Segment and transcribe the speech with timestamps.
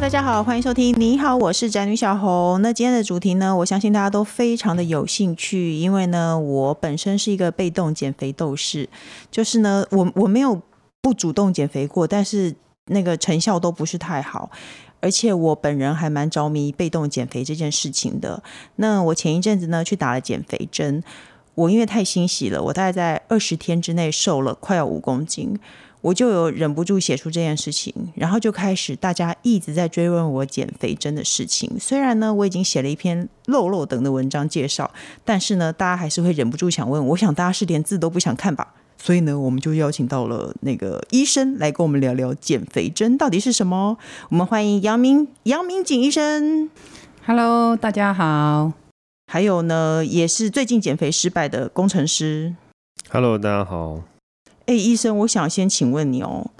[0.00, 0.92] 大家好，欢迎收听。
[0.98, 2.60] 你好，我是宅女小红。
[2.60, 8.88] 那今天的主题呢，我相信大家都非常的有兴趣，因为呢，我本身是一个被动减肥斗士，
[9.30, 10.60] 就是呢，我我没有
[11.00, 14.50] 不主动减肥过，但是那个成效都不是太好，
[15.00, 18.42] 而且我本人还蛮着迷被动减肥这件事情的。
[18.76, 21.04] 那我前一阵子呢，去打了减肥针，
[21.54, 25.56] 我因为太欣喜了，我大概在二十天之内瘦了快要五公斤。
[26.04, 31.78] 我就有忍不住写出这件事情，然后就开始大家一直在追问我减肥针的事情。
[31.80, 34.90] 虽然呢，我已经写了一篇漏漏等的文章介绍，
[35.24, 37.06] 但是呢，大家还是会忍不住想问。
[37.06, 38.74] 我想大家是连字都不想看吧？
[38.98, 43.96] 所以呢，我们就邀请到了那个医生来跟我们聊聊减肥针到底是什么。
[44.28, 46.68] 我们欢迎杨明杨明景医生。
[47.24, 48.74] Hello，大家好。
[49.32, 52.54] 还有呢，也是最近减肥失败的工程师。
[53.08, 54.02] Hello，大家好。
[54.66, 56.50] 哎，医生，我想先请问你哦，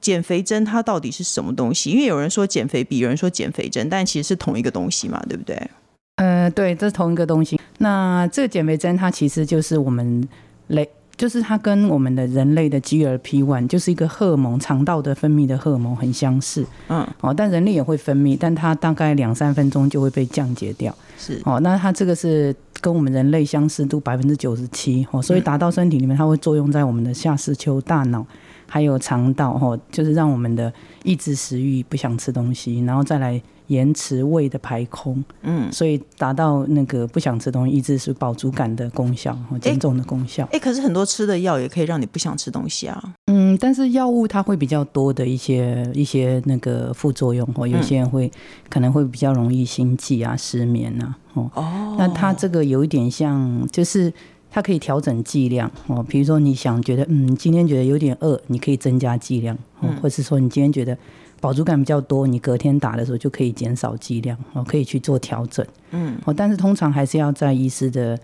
[0.00, 1.90] 减肥针它到底是什么东西？
[1.90, 5.70] 因为有人说减肥笔，有人说减肥针，但其实是同一个东西嘛，对不对？
[6.16, 7.60] 嗯，对，这是同一个东西。
[7.78, 10.26] 那这个减肥针它其实就是我们
[10.66, 10.88] 类，
[11.18, 16.64] 就是它跟我们的人类的 GLP-1 就是一个荷尔蒙，肠道的分泌的荷尔蒙很相似。
[16.88, 20.94] 嗯，哦，但人类也会分泌，但它大概两三分钟就会被降解掉。
[21.18, 22.56] 是，哦，那它这个是。
[22.80, 28.24] 跟我们人类相似度百分之九十七哦，所以达到身体里面，它会作用在我们的下视丘、大脑
[28.68, 40.44] 还有肠道哈，就是让我们的抑制食欲，不想吃东西，然后再来延迟胃的排空，嗯，所以达到那个不想吃东西、抑制是饱足感的功效哦，减重的功效。
[40.44, 43.14] 哎、欸欸，可是很多吃的药也可以让你不想吃东西啊。
[43.26, 48.30] 嗯，但是药物它会比较多的一些一些那个副作用哦，有些人会
[48.70, 51.16] 可能会比较容易心悸啊、失眠啊。
[51.34, 54.12] 哦，那它这个有一点像，就是
[54.50, 56.04] 它可以调整剂量哦。
[56.08, 60.96] 比如说你想觉得，嗯，今天觉得有点饿，你可以增加剂量哦，或是说你今天觉得
[61.40, 65.64] 饱足感比较多，你隔天打的时候就可以减少剂量哦，可以去做调整。
[65.90, 68.18] 嗯，哦，但是通常还是要在医师的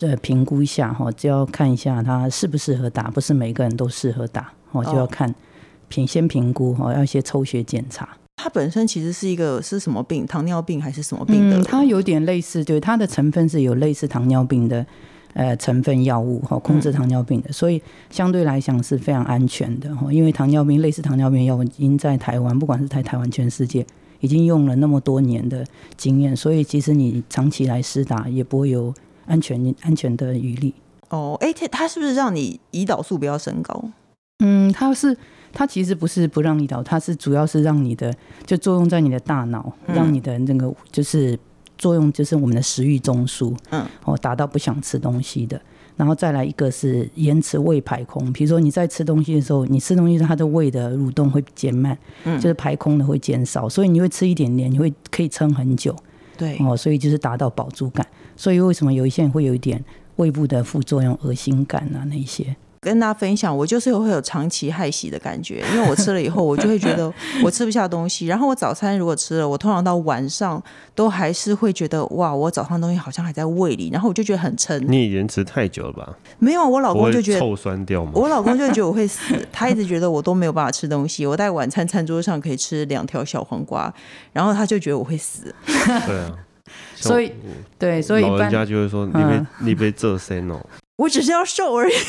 [0.00, 5.34] 呃评估一下哈，就要看一下他适不适合打，不是每个人都适合打哦，就要看
[5.88, 8.08] 评先评估哦，要一些抽血检查。
[8.36, 10.24] 它本身其实是一个是什么病？
[10.26, 11.58] 糖尿病还是什么病的？
[11.58, 14.86] 嗯，它有点类似，对，它的成分是有类似糖尿病的
[15.34, 17.80] 呃成分药物哈，控制糖尿病的，所以
[18.10, 20.12] 相对来讲是非常安全的哈。
[20.12, 23.86] 因为糖尿病类似糖尿病药物已经在台湾，不管是在台湾，全世界
[24.20, 25.64] 已经用了那么多年的
[25.96, 28.92] 经验，所以其实你长期来施打也不会有
[29.26, 30.74] 安全安全的余力。
[31.10, 33.90] 哦，哎，它它是不是让你胰岛素不要升高？
[34.38, 35.16] 嗯，它是。
[35.50, 41.36] 它其实不是不让胰岛，它是主要是让你的就作用在你的大脑，让你的那个就是
[41.78, 45.58] 作用就是我们的食欲中枢，嗯，哦，达到不想吃东西的。
[45.96, 55.96] 然后再来一个是延迟胃排空，比如说你在吃东西的时候，你吃东西它的胃的蠕动会减慢，嗯，就是排空的会减少，所以你会吃一点点，你会可以撑很久，
[56.36, 58.06] 对，哦，所以就是达到饱足感。
[58.36, 59.84] 所以为什么有一些人会有一点
[60.16, 62.54] 胃部的副作用，恶心感啊那些？
[62.80, 67.12] 跟大家分享，我就是会有长期害喜的感觉，因为我吃了以后， 我就会觉得
[67.42, 68.26] 我吃不下东西。
[68.26, 70.62] 然后我早餐如果吃了，我通常到晚上
[70.94, 74.80] 都还是会觉得哇，我早上东西好像还在胃里，然后我就觉得很撑。
[74.90, 76.16] 你也延迟太久了吧？
[76.38, 78.12] 没有，我老公就觉得臭酸掉吗？
[78.14, 81.26] 我老公就觉得我会死， 他一直觉得我都没有办法吃东西。
[81.26, 83.92] 我在晚餐餐桌上可以吃两条小黄瓜，
[84.32, 85.54] 然后他就觉得我会死。
[86.06, 86.32] 对啊，
[86.94, 87.32] 所以
[87.78, 90.60] 对，所以老人家就会说你被、嗯、你被这身哦。
[90.98, 91.92] 我只是要瘦而已。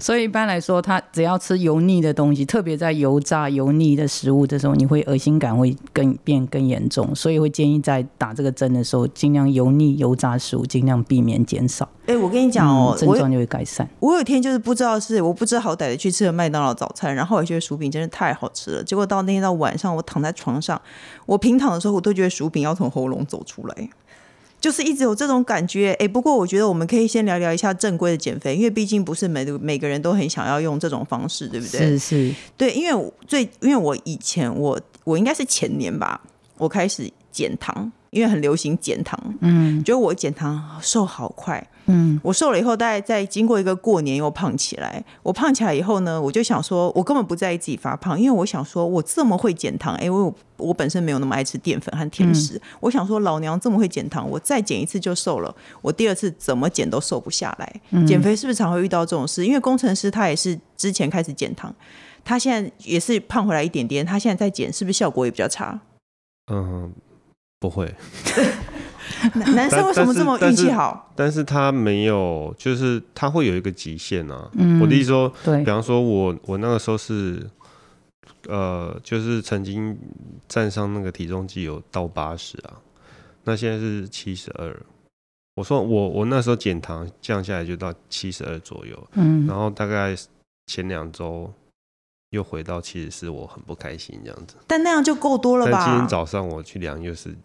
[0.00, 7.14] 所以一般来说，他只要吃油腻的东西，特别在油炸、油腻的食物的时候，你会恶心感会更变更严重。
[7.14, 11.88] 所以会建议在打这个针的时候，尽量油腻、油炸食物尽量避免减少。
[12.06, 14.08] 哎、欸，我跟你讲哦，症状就会改善我。
[14.08, 18.82] 我有一天就是不知道是我不知好歹的去吃了麦当劳早餐，然后我觉得薯饼真的太好吃了。
[18.82, 20.80] 结果到那天到晚上，我躺在床上，
[21.26, 23.88] 我平躺的时候，我都觉得薯饼要从喉咙走出来。
[24.62, 31.80] 就是一直有这种感觉，哎，不过我觉得我们可以先聊聊一下正规的减肥，因为毕竟不是每每个人都很想要用这种方式，对不对？
[31.80, 36.20] 是是，对，因为最因为我以前我我应该是前年吧，
[36.58, 41.66] 我开始减糖，因为很流行减糖，嗯，觉得我减糖瘦好快。
[41.92, 45.04] 嗯，我瘦了以后，大概在经过一个过年又胖起来。
[45.22, 52.54] 我胖起来以后呢，我就想说，我根本不在意自己发胖，因为我想说，我这么会减糖，哎，我我本身没有那么爱吃淀粉和甜食。
[52.56, 55.54] 嗯、我想说，老娘这么会减糖，我再减一次就瘦了。
[55.80, 57.80] 我第二次怎么减都瘦不下来。
[57.90, 59.44] 嗯、减肥是不是常会遇到这种事？
[59.44, 61.74] 因为工程师他也是之前开始减糖，
[62.24, 65.80] 他现在也是胖回来一点点，他现在在减，是不是效果也比较差？
[66.52, 66.92] 嗯，
[67.60, 67.94] 不会。
[69.54, 71.12] 男生为什么这么运气好？
[71.14, 74.50] 但是他没有，就是他会有一个极限啊。
[74.54, 77.46] 嗯、我的意思说，比方说我我那个时候是
[78.48, 79.96] 呃，就是曾经
[80.48, 82.74] 站上那个体重计有到八十啊，
[83.44, 84.76] 那现在是七十二。
[85.54, 90.16] 我说我我那时候减糖降下来就到七十二左右，嗯，然后大概
[90.66, 91.52] 前两周
[92.30, 94.54] 又回到七十四，我很不开心这样子。
[94.66, 95.72] 但那样就够多了吧？
[95.72, 97.36] 但今天早上我去量又是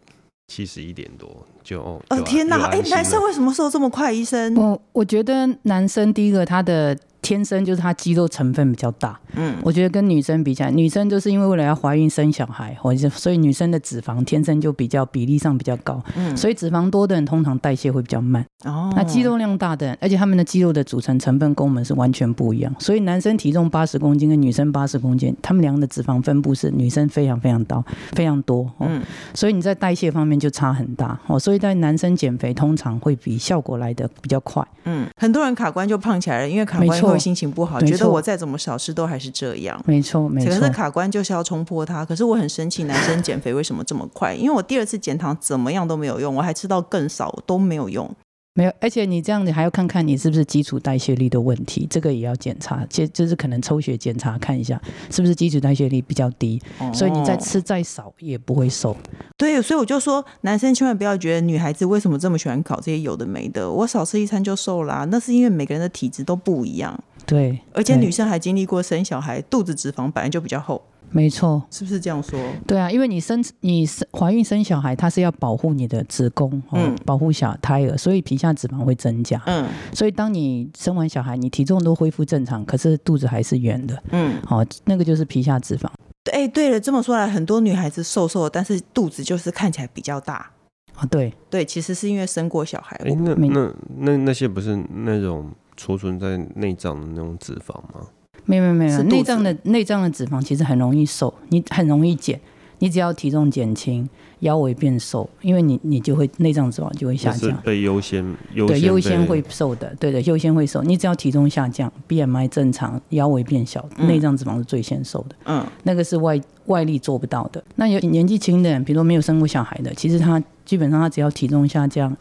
[0.48, 1.30] 七十一点多，
[1.64, 2.66] 就哦，哦天哪！
[2.68, 4.12] 哎、欸，男生为什么瘦这么快？
[4.12, 6.98] 医生，我我觉得男生第一个他的。
[7.28, 27.84] 天生就是他肌肉成分比较大，嗯，我觉得跟女生比起来，女生就是因为为了要怀孕生小孩，或者所以女生的脂肪天生就比较比例上比较高，嗯，所以脂肪多的人通常代谢会比较慢，哦，那肌肉量大的人，而且他们的肌肉的组成成分跟我们是完全不一样，所以男生体重八十公斤跟女生八十公斤，他们两个的脂肪分布是女生非常非常高，
[28.14, 29.04] 非常多，嗯，
[29.34, 39.82] 所以你在代谢方面就差很大，哦，所以在男生减肥通常会比效果来的比较快，嗯，很多人卡关就胖起来了，因为卡关会心情不好，觉得我再怎么少吃都还是这样。
[39.86, 40.50] 没错，没错。
[40.50, 42.06] 可是卡关就是要冲破它。
[42.06, 44.34] 可是我很生气，男生减肥为什么这么快？
[44.34, 48.10] 因为我第二次减糖怎么样都没有用，我还吃到更少都没有用。
[48.58, 54.82] 没有，而且你这样，你还要看看你是不是基础代谢率的问题，这个也要检查，就就是可能抽血检查看一下
[55.12, 58.98] 是不是基础代谢率比较低，哦、所以你再吃再少也不会瘦。
[59.38, 67.00] 对，所以我就说，男生千万不要觉得女孩子为什么这么喜欢搞这些有的没的，我少吃一餐就瘦啦，那是因为每个人的体质都不一样。
[67.28, 70.82] 对，而且女生还经历过生小孩，肚子脂肪本来就比较厚。
[71.10, 72.40] 没错，是不是这样说？
[72.66, 85.90] 对啊，因为你生你生怀孕生小孩，它是要保护你的子宫，嗯，保护小胎儿，所以皮下脂肪会增加，嗯，所以当你生完小孩，你体重都恢复正常，可是肚子还是圆的，嗯，好，那个就是皮下脂肪。
[86.34, 90.52] 哎，对了，这么说来，很多女孩子瘦瘦的，但是肚子就是看起来比较大
[90.94, 91.06] 啊。
[91.06, 92.98] 对对，其实是因为生过小孩。
[93.06, 98.08] 哎，那那那那些不是那种储存在内脏的那种脂肪吗？
[98.48, 102.40] 没有没有没有，内脏的内脏的脂肪其实很容易瘦，你很容易减，
[102.80, 104.08] 你只要体重减轻，
[104.40, 117.64] 腰围变瘦，因为你你就会内脏脂肪就会下降，被优先优对优先会瘦的，对的优先会瘦，你只要体重下降，BMI 正常，腰围变小，内脏脂肪是最先瘦的，嗯，那个是外外力做不到的。
[117.76, 122.16] 那有年纪轻的人，比如说没有生过小孩的，其实他基本上他只要体重下降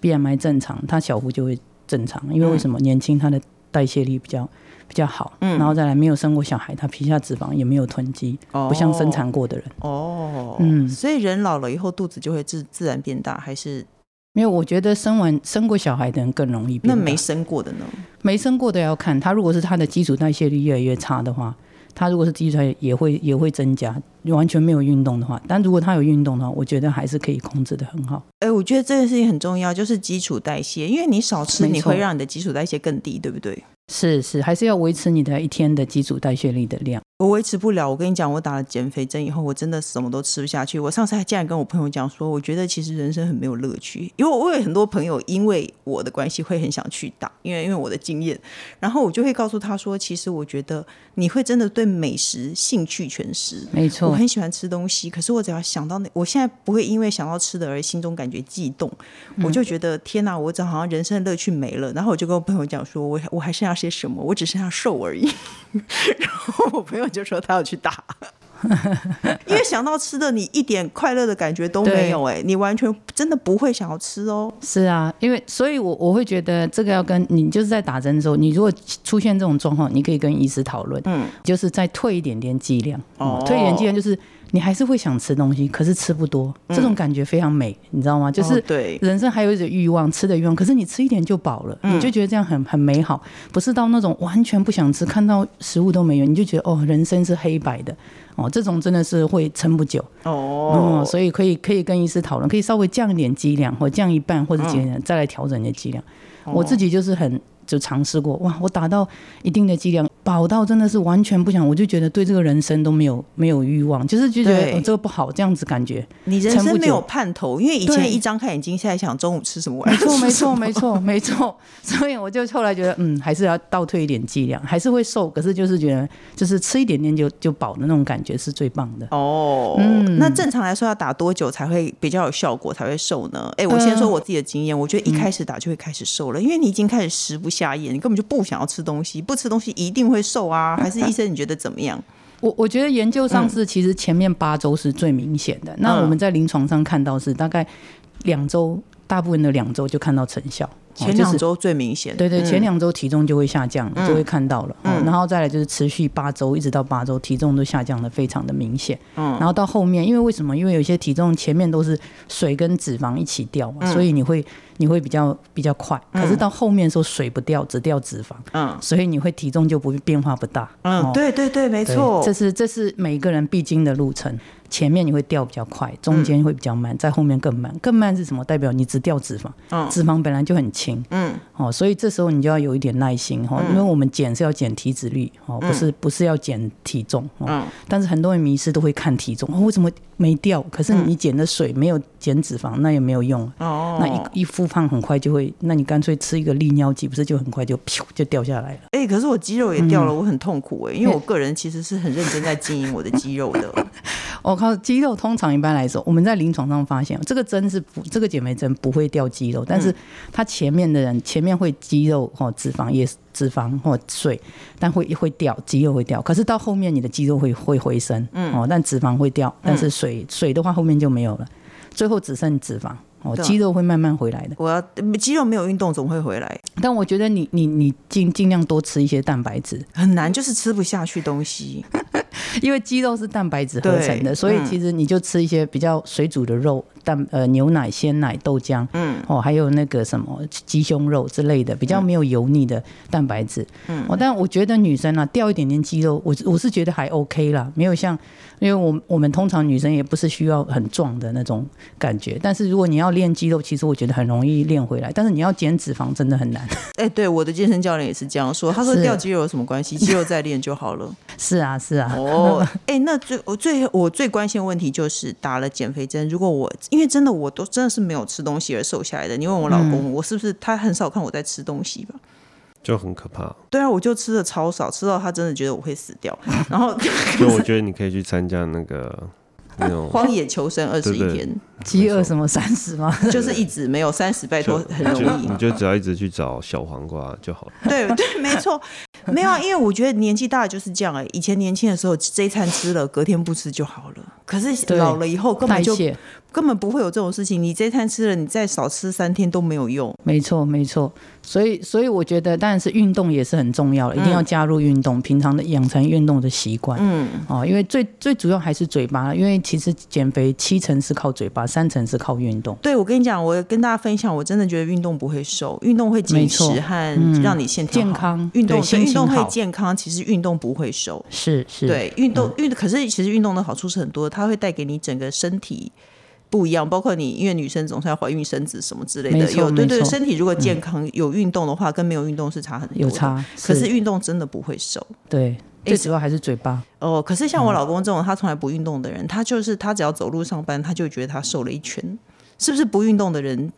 [0.00, 1.58] ，BMI 正常，他小腹就会
[1.88, 2.78] 正常，因为为什么？
[2.80, 3.40] 年轻他的
[3.72, 4.48] 代谢力比较。
[4.88, 13.86] 比较好，嗯，然后再来没有生过小孩，他皮下脂肪也没有囤积，哦，不像生产过的人，哦，嗯，所以人老了以后肚子就会自自然变大，还是
[14.34, 14.50] 没有？
[14.50, 16.94] 我觉得生完生过小孩的人更容易变大。
[16.94, 17.86] 那没生过的呢？
[18.20, 21.56] 没生过的要看他，如果是他的基础代谢率越来越差的话，
[21.94, 23.96] 他如果是基础代谢也会也会增加。
[24.30, 28.22] 完全没有运动的话，但如果他有运动的话，我觉得还是可以控制的很好。
[28.38, 33.64] 哎，我觉得这件事情很重要，就是基础代谢，因为你少吃，你会让你的基础代谢更低，对不对？
[33.92, 37.02] 是是，还是要维持你的一天的基础代谢率的量。
[37.18, 40.80] 我维持不了，我跟你讲，我打了减肥针以后，我真的什么都吃不下去。
[40.80, 48.36] 我上次还竟然跟我朋友讲说，我觉得其实人生很没有乐趣，因为我有很多朋友因为我的关系会很想去打，因为因为我的经验，
[48.80, 53.68] 然后我就会告诉他说，其实我觉得你会真的对美食兴趣全失。
[53.70, 58.90] 没错，我很喜欢吃东西，可是我只要想到那，我现在不会因为想到吃的而心中感觉悸动，
[59.44, 61.92] 我就觉得天哪，我这好像人生的乐趣没了。
[61.92, 64.20] 然后我就跟我朋友讲说，我我还剩下些什么？
[64.20, 65.32] 我只剩下瘦而已。
[66.18, 68.02] 然后我朋友就说他要去打，
[69.46, 74.52] 因为想到吃的，你一点快乐的感觉都没有，哎，你完全真的不会想要吃哦。
[74.60, 78.72] 是啊，因为所以我，我我会觉得这个要跟你就是在打针的时候，你如果
[79.04, 84.18] 出现这种状况，你可以跟医师讨论，嗯，就是再退一点点剂量，哦，退一点剂量就是。
[84.54, 88.30] 你还是会想吃东西，可是吃不多，这种感觉非常美，嗯、你知道吗？
[88.30, 97.96] 就是对人生还有一种欲望，吃的欲望，可是你吃一点就饱了，嗯、你就觉得这样很很美好，不是到那种完全不想吃，看到食物都没有，你就觉得哦，人生是黑白的
[98.36, 106.04] 哦，这种真的是会撑不久哦、嗯，所以可以可以跟医师讨论，可以稍微降一点剂量，或降一半或者减点，再来调整你的剂量。
[106.46, 107.40] 嗯、我自己就是很。
[107.66, 109.06] 就尝试过哇，我打到
[109.42, 116.06] 一定的剂量，饱到真的是完全不想，我就觉得对这个人生都没有没有欲望，就是就觉得对、哦、这个不好，这样子感觉。
[116.24, 121.56] 你人生没有盼头，因为以前一张开眼睛，现在想中午吃什么晚上没错， 没错，没错，没错。
[121.82, 129.06] 所以我就后来觉得，嗯，还是要倒退一点剂量，还是会瘦，可是就是觉得，就是吃一点点就就饱的那种感觉是最棒的。
[129.10, 133.52] 哦，嗯，那正常来说要打多久才会比较有效果，才会瘦呢？
[133.56, 140.76] 哎、欸，我先说我自己的经验，呃、我觉得一开始打就会开始瘦了，嗯、因为你已经开始食不下咽，你根本就不想要吃东西，不吃东西一定会瘦啊？
[140.80, 142.02] 还是医生你觉得怎么样？
[142.40, 145.72] 我我觉得研究上是，其实前面八周是最明显的。
[145.74, 147.64] 嗯、那我们在临床上看到是大概
[148.24, 150.68] 两周，大部分的两周就看到成效。
[150.94, 154.76] 前两周最明显，对对，前两周体重就会下降，就会看到了。
[154.84, 158.98] 嗯，然后再来就是持续八周，一直到八周，体重都下降的非常的明显。
[159.16, 160.56] 嗯，然后到后面，因为为什么？
[160.56, 164.44] 因为有些体重前面都是水跟脂肪一起掉嘛，所以你会
[164.76, 166.00] 你会比较比较快。
[166.12, 170.70] 可是到后面说水不掉，只掉脂肪，嗯，所以你会体重就不变化不大。
[170.82, 174.38] 嗯，对对对，没错，这是这是每个人必经的路程。
[174.68, 177.70] 前面你会掉比较快，中间会比较慢，在后面更慢。
[177.82, 178.42] 更慢是什么？
[178.42, 179.50] 代表你只掉脂肪，
[179.90, 187.64] 脂肪本来就很轻，嗯，哦，所以这时候你就要有一点耐心哈，因为我们减是要减体脂率哦，不是不是要减体重哦。
[187.86, 190.62] 但是很多人迷失都会看体重，哦，为什么没掉？
[190.70, 193.98] 可是你减的水没有减脂肪，那也没有用哦。
[194.00, 198.80] 那一一复胖很快就会，那你干脆吃一个利尿剂，不是就很快就噗就掉下来了？
[198.92, 203.72] 哎，可是我肌肉也掉了，我很痛苦哎，因为我个人其实是很认真在经营我的肌肉的。
[204.42, 209.94] 我 靠，肌肉通常一般来说，我们在临床上发现，这个针是不，这个减肥针不会掉肌肉，但是
[210.32, 214.40] 它前面的人前面会肌肉或脂肪也脂肪或水，
[214.78, 221.46] 但会会掉肌肉会掉，可是到后面你的肌肉会会回升，哦，但脂肪会掉，但是水水的话后面就没有了，
[221.90, 222.92] 最后只剩脂肪。
[223.24, 224.56] 哦，肌肉会慢慢回来的。
[224.58, 224.82] 我要
[225.16, 231.84] 肌肉没有运动总会回来，但我觉得你你你尽尽量多吃一些蛋白质，很难就是吃不下去东西，
[232.60, 248.18] 因为肌肉是蛋白质合成的，所以其实你就吃一些比较水煮的肉，蛋呃牛奶、鲜奶、豆浆，嗯哦，还有那个什么鸡胸肉之类的，比较没有油腻的蛋白质，嗯哦，但我觉得女生啊掉一点点肌肉，我我是觉得还 OK 啦，没有像。
[248.58, 251.66] 因为我我们通常女生也不是需要很壮的那种
[251.98, 255.10] 感觉，但是如果你要练肌肉，其实我觉得很容易练回来。
[255.12, 256.64] 但是你要减脂肪真的很难。
[256.94, 259.96] 哎，对，我的健身教练也是这样说， 他说掉肌肉有什么关系？
[259.96, 261.12] 肌肉再练就好了。
[261.36, 262.14] 是啊，是啊。
[262.16, 269.34] 哦，哎，那最我最我最关心的问题就是打了减肥针，如果我因为真的我都真的是没有吃东西而瘦下来的。
[269.34, 272.14] 你问我老公，嗯、我是不是他很少看我在吃东西吧？
[272.82, 273.50] 就很可怕。
[273.70, 276.38] 对啊，我就吃的超少，吃到他真的觉得我会死掉。
[276.68, 276.94] 然后，
[277.38, 279.26] 所以我觉得你可以去参加那个
[279.78, 281.48] 那种荒野求生二十一天，
[281.82, 283.10] 饥饿什么三十吗？
[283.32, 285.46] 就是一直没有三十，拜托很容易。
[285.46, 287.72] 你就只要一直去找小黄瓜就好了。
[287.84, 288.78] 对对，没错，
[289.26, 291.26] 没有啊，因为我觉得年纪大了就是这样哎。
[291.32, 294.22] 以前年轻的时候，这一餐吃了，隔天不吃就好了。
[294.44, 295.96] 可是老了以后根本就
[296.52, 297.62] 根本不会有这种事情。
[297.62, 300.14] 你这餐吃了，你再少吃三天都没有用。
[300.22, 301.12] 没错，没错。
[301.44, 306.98] 所以，所以我觉得，当然是运动也是很重要的，一定要加入运动，平常的养成运动的习惯。
[307.02, 312.76] 嗯，哦，因为最最主要还是嘴巴，因为其实减肥七成是靠嘴巴，三成是靠运动。
[312.80, 318.38] 对，我跟你讲，我跟大家分享，我真的觉得运动不会瘦，运动会紧实和让你线条健康。
[318.54, 321.24] 运动对运动会健康，其实运动不会瘦。
[321.28, 325.90] 是是，对运动运，可是其实运动的好处是很多，它会带给你整个身体。
[326.52, 332.98] 不一样，包括你，因为女生总是要怀孕生子什么之类的，有对对，身体如果健康有运动的话，跟没有运动是差很多。
[332.98, 335.04] 有差，可是运动真的不会瘦。
[335.30, 335.56] 对，
[335.86, 336.82] 最主要还是嘴巴。
[336.98, 342.18] 哦，可是像我老公这种他从来不运动的人，他就是他只要走路上班，他就觉得他瘦了一圈。
[342.58, 343.72] 是不是不运动的人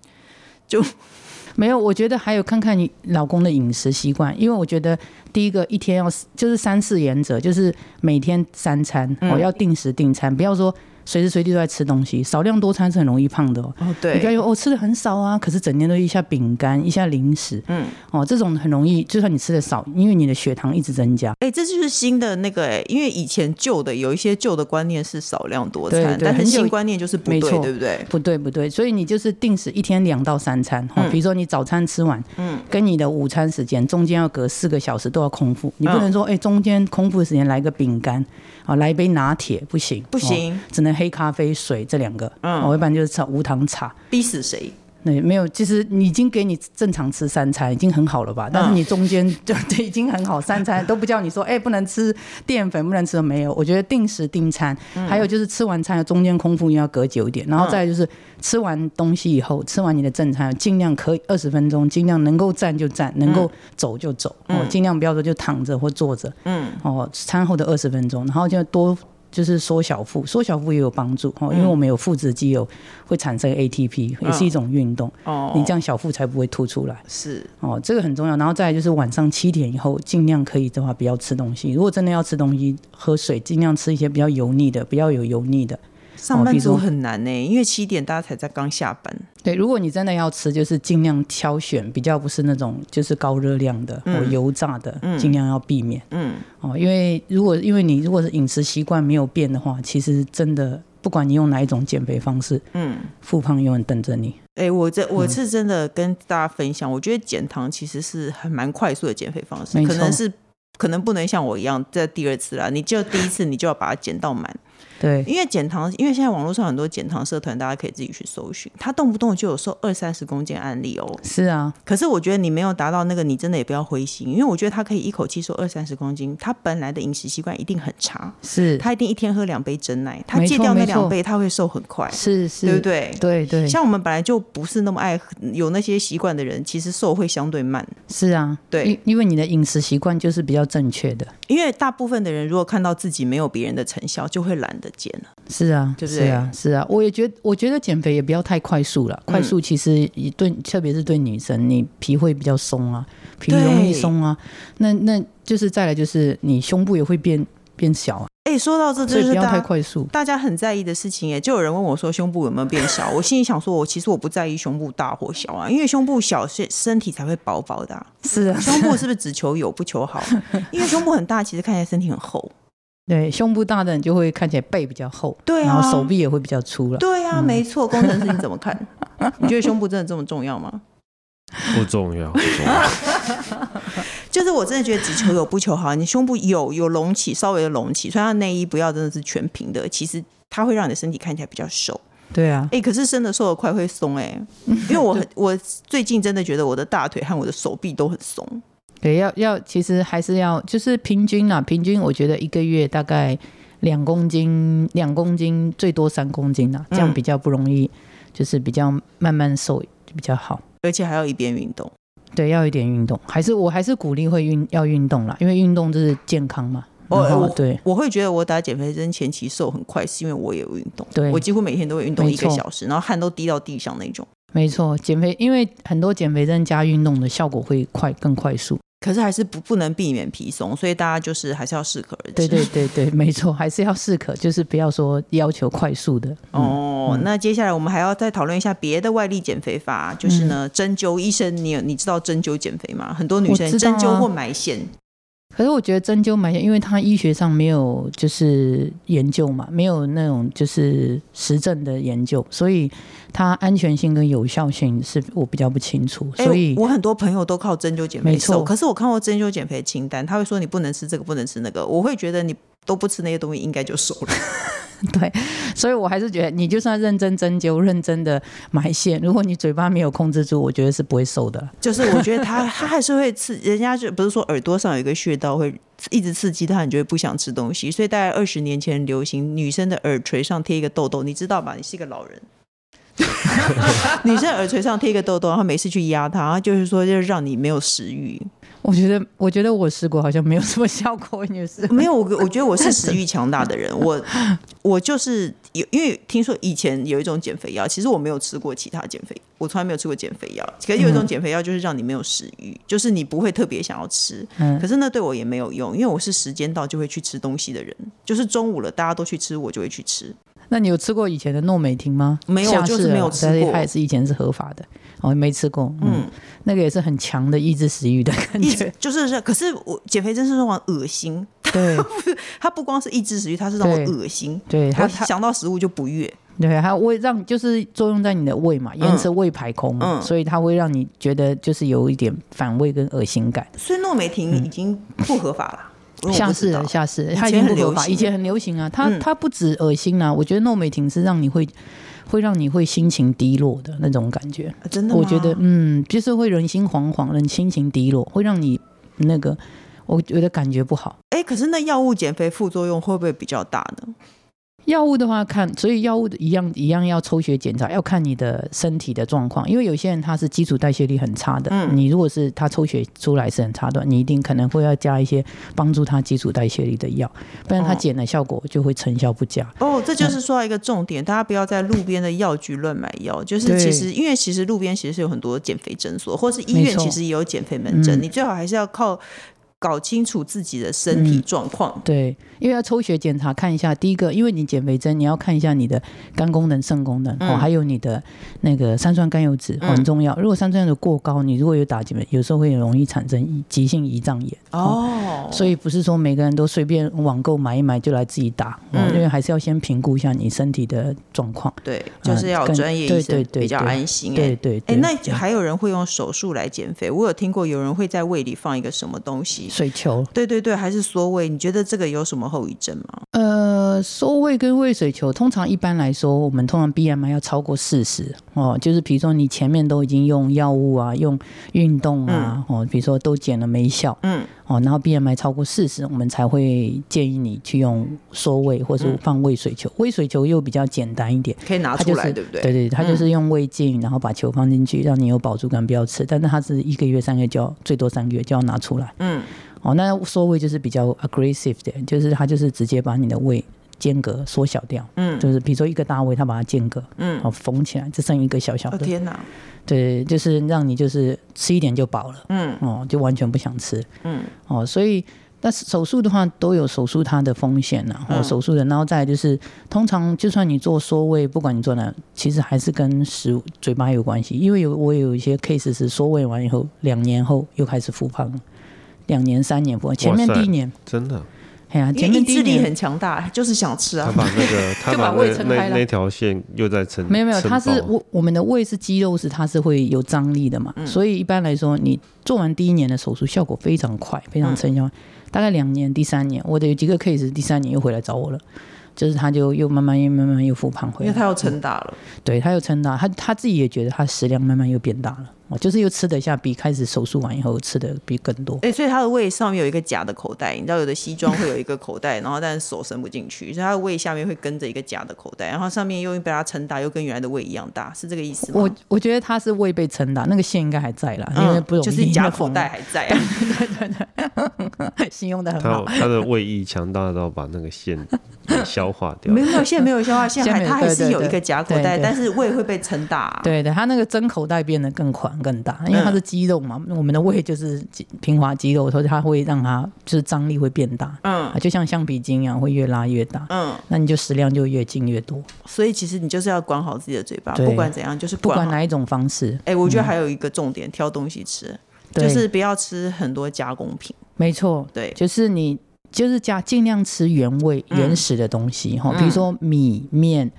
[0.67, 0.85] 就
[1.55, 1.79] 没有？
[1.79, 4.99] 我觉得还有看看你老公的饮食习惯，因为我觉得
[5.33, 10.75] 第一个一天要就是三四原则，就是每天三餐，我要定时定餐，不要说。
[11.05, 13.75] 随时随地都在吃东西，少量多餐是很容易胖的哦。
[13.79, 21.35] 哦，对，你不要说我吃的很少啊，可是整天都一下饼干，一下零食，嗯，哦，这种很容易，就算你吃的少，因为你的血糖一直增加。
[21.41, 28.07] 哎，这就是新的那个哎，因为以前旧的有一些旧的观念是少量多餐，但是新观念就是不对，对不对？
[28.09, 38.25] 不对不对，所以你就是定时一天两到三餐，哦，比如说你早餐吃完，嗯，跟你的午餐时间中间要隔四个小时都要空腹，你不能说哎中间空腹的时间来个饼干，
[38.65, 40.94] 啊，来一杯拿铁不行，不行，只能。
[40.95, 44.73] 黑咖啡、水这两个，嗯，我一般就是吃无糖茶，逼死谁？
[45.07, 48.49] 那没有，其实你已经给你正常吃三餐，已经很好了吧？
[48.51, 52.11] 但是你中间就 就已经很好，三餐都不叫你说，哎、欸，不能吃
[52.47, 53.53] 淀粉，不能吃，没有。
[53.53, 54.75] 我觉得定时定餐，
[55.07, 58.09] 还有就是吃完餐中间空腹要隔久一点，然后再就是
[58.41, 68.97] 吃完东西以后，吃完你的正餐，尽量可以二十分钟，尽量能够站就站，能够走就走，哦，尽量不要说就躺着或坐着，嗯，哦，餐后的二十分钟，然后就多。
[69.35, 72.67] 就是缩小腹，缩小腹也有帮助哦，因为我们有腹直肌有
[73.05, 75.51] 会产生 ATP，也是一种运动哦。
[75.57, 77.03] 你这样小腹才不会凸出来。
[77.09, 78.37] 是哦，这个很重要。
[78.37, 81.73] 然后再来就是晚上七点以后，尽量可以的话不要吃东西。
[81.73, 85.77] 如果真的要吃东西，喝水，尽量吃一些比较油腻的，不要有油腻的。
[86.17, 89.15] 上班族很难呢、欸，因为七点大家才在刚下班。
[89.43, 96.01] 对，如果你真的要吃，就是尽量挑选比较不是那种就是高热量的油炸的，尽量要避免。
[96.11, 104.35] 嗯，哦，因为如果因为你如果是饮食习惯没有变的话，其实真的不管你用哪一种减肥方式，嗯，复胖永远等着你。
[104.55, 110.33] 哎、欸，我这我是真的跟大家分享，嗯、我觉得减糖其实是很蛮快速的减肥方式，可能是
[110.79, 114.57] 可能不能像我一样在第二次啦，你就第一次你就要把它减到满。
[115.01, 121.19] 对，因为减糖，因为现在网络上很多减糖社团，大家可以自己去搜寻，他动不动就有瘦二三十公斤案例哦。
[121.23, 128.79] 是啊，可是我觉得你没有达到那个，你真的也不要灰心，因为我觉得他可以一口气瘦二三十公斤，他本来的饮食习惯一定很差，是。
[128.79, 133.15] 他一定一天喝两杯真奶，他戒掉那两杯，他会瘦很快，是是，对不对？
[133.21, 135.21] 对对，像我们本来就不是那么爱
[135.53, 137.87] 有那些习惯的人，其实瘦会相对慢。
[138.09, 145.29] 是啊，对，因为你的饮食习惯就是比较正确的，因为大部分的人如果看到自己没有别人的成效，就会懒得减了。
[145.49, 149.23] 是啊，就是啊，是啊，我也觉得，我觉得减肥也不要太快速了。
[149.25, 153.05] 快速其实也对，特别是对女生，你皮会比较松啊，
[153.39, 154.37] 皮容易松啊。
[154.79, 157.45] 那那就是再来就是你胸部也会变
[157.77, 158.27] 变小啊。
[158.45, 161.33] 哎，说到这，就是不要太快速，大家很在意的事情。
[161.33, 168.07] 哎，就有人问我说胸部有没有变小，我心里想说，我其实我不在意胸部大或小啊，因为胸部小，身身体才会薄薄的。
[168.25, 170.23] 是啊，胸部是不是只求有不求好？
[170.71, 172.53] 因为胸部很大，其实看起来身体很厚。
[173.07, 176.99] 对，胸部大的人就会看起来背比较厚，对啊，然后手臂也会比较粗了。
[176.99, 177.87] 对啊，嗯、没错。
[177.87, 178.75] 工程师你怎么看？
[179.39, 180.81] 你觉得胸部真的这么重要吗？
[181.77, 182.83] 不重要，不重要。
[184.31, 185.95] 就是我真的觉得只求有不求好。
[185.95, 192.01] 你胸部有有隆起，稍微的隆起，所以它内衣不要真的是全平的，其实它会让你的身体看起来比较瘦。
[192.33, 194.47] 对啊，哎、欸，可是生的瘦的快会松哎、欸，
[194.89, 195.55] 因为我很我
[195.87, 198.45] 最近真的觉得我的大腿和我的手臂都很松。
[199.05, 203.39] 对，要要，其实还是要，就是平均啊，平均我觉得一个月大概
[203.81, 207.91] 两公斤，两公斤最多三公斤啊，这样比较不容易，
[208.33, 211.93] 就是比较慢慢瘦比较好，而且还要一边运动。
[212.35, 216.87] 对，要一点运动，还是我还是鼓励会运要运动啦，因为运动就是健康嘛。
[217.09, 224.27] 哦，对，我会觉得我打减肥针前期瘦很快，是因为我也有运动，对，我几乎每天都会运动一个小时，然后汗都滴到地上那种。
[224.55, 228.79] 没错，减肥因为很多减肥针加运动的效果会快更快速。
[229.05, 232.33] 可是还是不不能避免皮松，所以大家就是还是要适可而止。
[232.33, 236.35] 对对对对，没错，还是要适可，就是不要说要求快速的。
[236.53, 241.19] 哦，嗯、那接下来我们还要再讨论一下别的外力减肥法，就是呢，针灸。
[241.19, 243.13] 医生，你你知道针灸减肥吗？
[243.13, 244.81] 很多女生针灸或埋线。
[245.55, 252.91] 可是我觉得针灸蛮，因为它医学上没有就是研究嘛，没有那种就是实证的研究，所以
[253.35, 256.31] 它安全性跟有效性是我比较不清楚。
[256.37, 258.63] 所以、欸、我很多朋友都靠针灸减肥瘦。
[258.63, 261.85] 可是我看过针灸减肥清单，他会说你不能吃这个，不能吃那个。
[261.85, 262.55] 我会觉得你
[262.87, 264.29] 都不吃那些东西，应该就瘦了。
[265.13, 265.31] 对，
[265.75, 271.69] 所以我还是觉得你就算认真针灸、认真的埋线，如果你嘴巴没有控制住，我觉得是不会瘦的。
[271.81, 275.75] 就是我觉得他他还是会刺，人家就不是说耳朵上有一个穴道会
[276.11, 277.91] 一直刺激他，你就会不想吃东西。
[277.91, 281.75] 所以大概二十年前流行女生的耳垂上贴一个痘痘，你知道吧？
[281.77, 282.41] 你是一个老人，
[284.25, 288.41] 女生耳垂上贴一个痘痘，然后每次去压它，就是说就是让你没有食欲。
[288.83, 291.43] 我觉得，我觉得我试过，好像没有什么效果。
[291.47, 293.91] 也是没有，我我觉得我是食欲强大的人。
[293.99, 294.23] 我
[294.83, 300.75] 我就是有，因为听说以前有一种减肥药，其实我没有吃过其他减肥，我从来没有吃过减肥药。
[300.87, 304.47] 可是有一种减肥药，就是让你没有食欲，嗯、就是你不会特别想要吃。
[304.59, 310.35] 嗯、可是那对我也没有用，因为我是时间到就会去吃东西的人，就是中午了大家都去吃，我就会去吃。
[310.75, 312.41] 那你有吃过以前的诺美婷吗？
[312.49, 313.71] 没有，就是没有吃过。
[313.71, 314.85] 它也是以前是合法的。
[315.21, 316.29] 我没吃过，嗯，
[316.65, 321.97] 那个也是很强的抑制食欲的感觉，就是是可是我减肥真是让我恶心，对，
[322.61, 333.67] 它不光是抑制食欲，它是让我恶心，对，它想到食物就不悦，对，它会让就是作用在你的胃嘛，延迟胃排空，嗯，所以它会让你觉得就是有一点反胃跟恶心感。
[333.79, 335.79] 所以诺美婷已经不合法了，
[336.33, 341.69] 下市了，下市，它已经不合法，以前很流行啊，它它不止恶心啊，我觉得诺美婷是让你会。
[342.27, 348.81] 会让你会心情低落的那种感觉，真的，我觉得，嗯，就是会人心惶惶，人心情低落，会让你
[349.19, 349.57] 那个，
[350.07, 351.19] 我觉得感觉不好。
[351.31, 354.15] 哎，可是那药物减肥副作用会不会比较大呢？
[354.87, 359.69] 药物的话看，所以药物的一样一样要抽血检查，要看你的身体的状况。
[359.69, 365.45] 因为有些人他是基础代谢力很差的，嗯，你如果是他抽血出来是很差的，你一定可能会要加一些
[365.75, 367.31] 帮助他基础代谢力的药，
[367.67, 369.67] 不然他减的效果就会成效不佳。
[369.79, 373.43] 哦，这就是说到一个重点，嗯，大家不要在路边的药局乱买药。
[373.45, 379.19] 就是其实，因为其实路边其实是有很多减肥诊所，或是医院其实也有减肥门诊，你最好还是要靠。
[379.85, 381.93] 搞清楚自己的身体状况。
[381.95, 382.01] 嗯。
[382.03, 386.03] 对，因为要抽血检查看一下，第一个，因为你减肥针，你要看一下你的
[386.35, 388.23] 肝功能、肾功能、嗯、哦，还有你的
[388.63, 390.35] 那个三酸甘油酯、嗯、很重要。
[390.37, 395.49] 如果三酸甘油酯过高，你如果有打减肥，有时候会容易产生急性胰脏炎哦，哦。
[395.53, 401.71] 所以不是说每个人都随便网购买一买就来自己打，嗯、因为还是要先评估一下你身体的状况。
[401.85, 404.35] 对，就是要专业医生比较安心。
[404.35, 404.97] 对对对。
[404.97, 407.11] 哎，那还有人会用手术来减肥？
[407.11, 409.69] 我有听过有人会在胃里放一个什么东西？
[409.75, 410.25] 水球。
[410.33, 411.49] 对对对，还是缩胃？
[411.49, 413.23] 你觉得这个有什么后遗症吗？
[413.33, 418.79] 呃，缩胃跟胃水球，通常一般来说，我们通常 BMI 要超过四十哦。
[418.81, 421.37] 就是比如说你前面都已经用药物啊，用
[421.73, 429.91] 运动啊，嗯、哦，比如说都减了没效，嗯，哦，然后 BMI 超过四十，我们才会建议你去用缩胃或是放胃水球。
[429.91, 432.63] 嗯、胃水球又比较简单一点，可以拿出来，就是、对不对？
[432.63, 436.25] 对对，它就是用胃镜，然后把球放进去，让你有饱足感，不要吃。
[436.25, 439.43] 但是它是一个月、三个月就要，最多三个月就要拿出来，嗯。
[439.85, 443.63] 哦，那缩胃就是比较 aggressive 的，就是它就是直接把你的胃
[443.99, 448.97] 间隔缩小掉，嗯，就是比如说一个大胃，它把它间隔，嗯，哦，缝起来，只剩一个小小的。
[448.97, 449.39] 哦、天哪！
[449.85, 455.23] 对，就是让你就是吃一点就饱了，嗯，哦，就完全不想吃，嗯，哦，所以
[455.61, 459.59] 但是手术的话都有手术它的风险呐，哦，手术的，然后再就是
[459.91, 468.51] 通常就算你做缩胃，不管你做哪，其实还是跟食物嘴巴有关系，因为有我有一些 case 是缩胃完以后两年后又开始复胖。
[469.27, 471.43] 两年三年不，前面第一年真的，
[471.91, 474.31] 哎呀，前面意志力很强大，就是想吃啊。
[474.31, 477.25] 他把那个， 他把胃撑开了，那条线又在撑。
[477.31, 485.07] 没有没有，它是我我们的胃是肌肉，是它是会有张力的嘛，嗯、所以一般来说，你做完第一年的手术效果非常快，非常成效。
[485.07, 485.11] 嗯、
[485.51, 488.59] 大概两年，第三年，我的有几个 case，第三年又回来找我了，
[489.15, 492.13] 就是他就又慢慢又慢慢又复胖回来，因为他又撑大了。
[492.13, 495.51] 嗯、对他又撑大，他他自己也觉得他食量慢慢又变大了。
[495.79, 498.77] 就是又吃得下，比开始手术完以后吃的比更多。
[498.83, 508.81] 哎、欸，所以他的胃上面有一个假的口袋，你知道有的西装会有一个口袋，然后但是手伸不进去，所以他的胃下面会跟着一个假的口袋，然后上面又被他撑大，又跟原来的胃一样大，是这个意思吗？
[508.81, 513.39] 我我觉得他是胃被撑大，那个线应该还在啦，因为不容易、嗯、就是假口袋还在、啊。
[513.79, 514.09] 对对
[515.17, 516.05] 对，形容的很好。
[516.05, 518.19] 他的胃意强大到把那个线
[518.85, 519.53] 消化掉。
[519.53, 523.61] 没有没有，线没有消化， 线还他还是有一个假口袋，但是胃会被撑大、啊。
[523.63, 526.45] 对的，他那个真口袋变得更宽更大，因为它是。
[526.45, 528.05] 肌肉嘛，我们的胃就是
[528.43, 535.61] 平滑肌肉，所以它会让它就是张力会变大，嗯，就像橡皮筋一样，会越拉越大，嗯，那你就食量就越进越多。
[535.87, 539.73] 所以其实你就是要管好自己的嘴巴，不管怎样，就是不管哪一种方式。
[539.87, 541.99] 哎、欸，我觉得还有一个重点，嗯、挑东西吃，
[542.35, 544.37] 就是不要吃很多加工品。
[544.57, 545.99] 没错，对，就是你
[546.35, 550.71] 就是加尽量吃原味、原始的东西哈，嗯、比如说米面。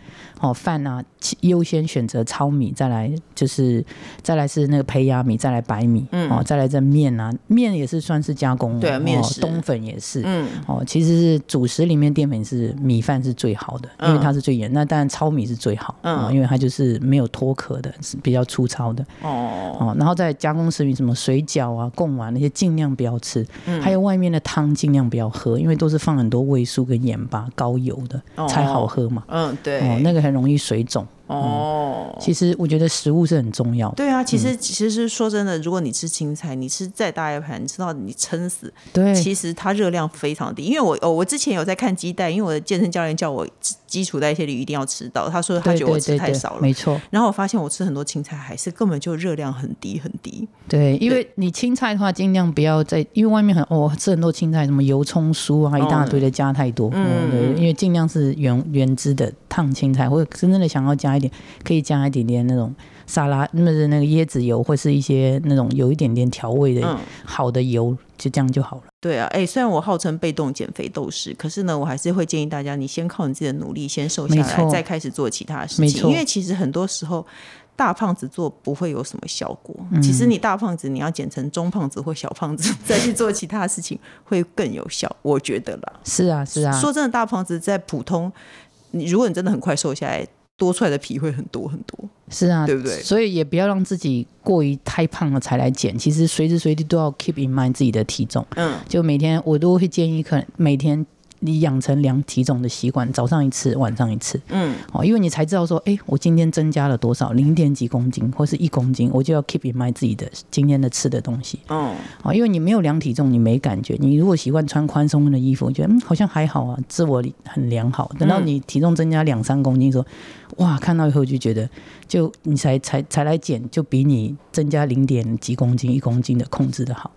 [0.42, 1.02] 哦，饭啊，
[1.40, 3.84] 优先选择糙米，再来就是
[4.22, 30.26] 再来是那个胚芽米，再来白米，嗯，哦，再来这面啊，面也是算是加工，对，面食，冬粉也是，嗯，哦，其实是主食里面淀粉是米饭是最好的，因为它是最严，那当然糙米是最好，嗯，因为它就是没有脱壳的，是比较粗糙的，哦，哦，然后再加工食品，什么水饺啊、贡丸那些尽量不要吃，嗯，还有外面的汤尽量不要喝，因为都是放很多味素跟盐巴、高油的才好喝嘛，嗯，对，哦，那个。
[30.26, 31.06] 很容易水肿。
[31.28, 33.96] 哦、嗯，其实我觉得食物是很重要的。
[33.96, 38.72] 对啊，其实其实说真的，如果你吃青菜，你吃再大一盘，你吃到你撑死。
[38.94, 40.64] 对，其实它热量非常低。
[40.64, 43.48] 因为我哦，我之前有在看鸡蛋，因为我的健身教练叫我
[43.88, 46.60] 基础代谢率一定要吃到，他说他觉得我吃太少了。
[46.60, 47.02] 对对对对，没错。
[47.10, 50.48] 然后我发现我吃很多青菜，还是根本就热量很低很低。
[50.68, 56.90] 对，因为你青菜的话，尽量不要在，因为外面很哦吃很多青菜，什么油葱酥啊，一大堆的加太多。
[56.94, 61.30] 嗯，嗯对，因为尽量是原原汁的烫青菜，或者真正的想要加一点，
[61.62, 62.06] 可以加。
[62.06, 62.72] 一点点那种
[63.08, 68.84] 沙拉，那么是那个椰子油，或是一些那种有一点点调味的好的油，嗯、就这样就好了。
[69.02, 76.02] 对啊，哎、欸，虽然我号称被动减肥斗士，可是呢，我还是会建议大家，你先靠你自己的努力先瘦下来，再开始做其他事情。
[76.02, 77.26] 错因为其实很多时候
[77.76, 79.76] 大胖子做不会有什么效果。
[79.92, 85.94] 嗯、其实你大胖子，你要减成中胖子或小胖子，再去做其他事情会更有效，我觉得啦。
[86.04, 86.80] 是啊，是啊。
[86.80, 88.32] 说真的，大胖子在普通，
[88.92, 90.28] 你如果你真的很快瘦下来。
[90.58, 93.02] 多出来的皮会很多很多，是啊，对不对？
[93.02, 95.98] 所以也不要让自己过于太胖了才来减。
[95.98, 98.46] 其实随时随地都要 keep in mind 自己的体重。
[98.56, 101.06] 嗯，就每天我都会建议，可能每天。
[101.46, 104.40] 你养成量体重的习惯，早上一次，晚上一次。
[104.50, 111.60] 嗯，哦，因为你才知道说，哎、欸，我今天增加了多少，零点几公斤或是一公斤，我就要 keep in mind 自己的今天的吃的东西。
[111.70, 113.96] 嗯，哦，因为你没有量体重，你没感觉。
[114.00, 118.12] 你如果习惯穿宽松的衣服，觉得嗯好像还好啊，自我很良好。
[118.18, 120.06] 等到你体重增加两三公斤，时候
[120.58, 121.70] 哇，看到以后就觉得，
[122.08, 127.12] 就你才才才来减，就比你增加零点几公斤、一公斤的控制的好。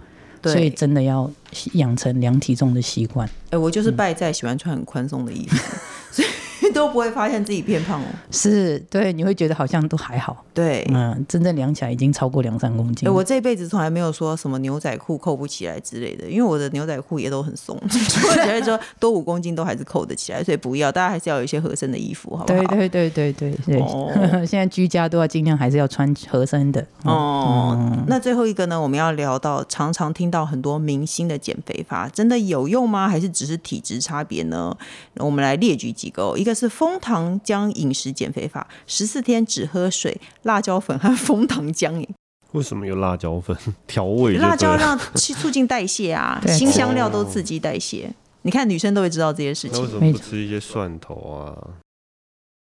[0.44, 1.31] 所以真的要
[1.74, 3.27] 养成量体重的习惯。
[3.27, 5.79] 哎、欸，我就是败在喜欢穿很宽松的衣服，嗯、
[6.12, 6.29] 所以。
[6.72, 13.11] 都不会发现自己变胖哦， 是对，你会觉得好像都还好，对，嗯，真正量起来已经超过两三公斤。
[13.11, 22.64] 我这辈子从来没有说什么牛仔裤扣不起来之类的，因为我的牛仔裤也都很松， 我觉得说多五公斤都还是扣得起来，所以不要，大家还是要有一些合身的衣服，好不好？
[22.66, 24.12] 对对对对对，哦，
[24.46, 27.76] 现在居家都要尽量还是要穿合身的哦。
[27.78, 33.09] 嗯、那最后一个呢，我们要聊到常常听到很多明星的减肥法，真的有用吗？
[33.09, 34.76] 还是只是体质差别呢？
[35.16, 36.58] 我们来列举几个，一个。
[36.59, 42.05] 是枫糖浆饮食减肥法，十四天只喝水、辣椒粉和枫糖浆。
[42.53, 44.37] 为什么有辣椒粉调味？
[44.38, 48.11] 辣椒让去促进代谢啊， 新香料都刺激代谢。
[48.42, 49.83] 你看女生都会知道这些事情。
[49.83, 51.55] 为什么不吃一些蒜头啊？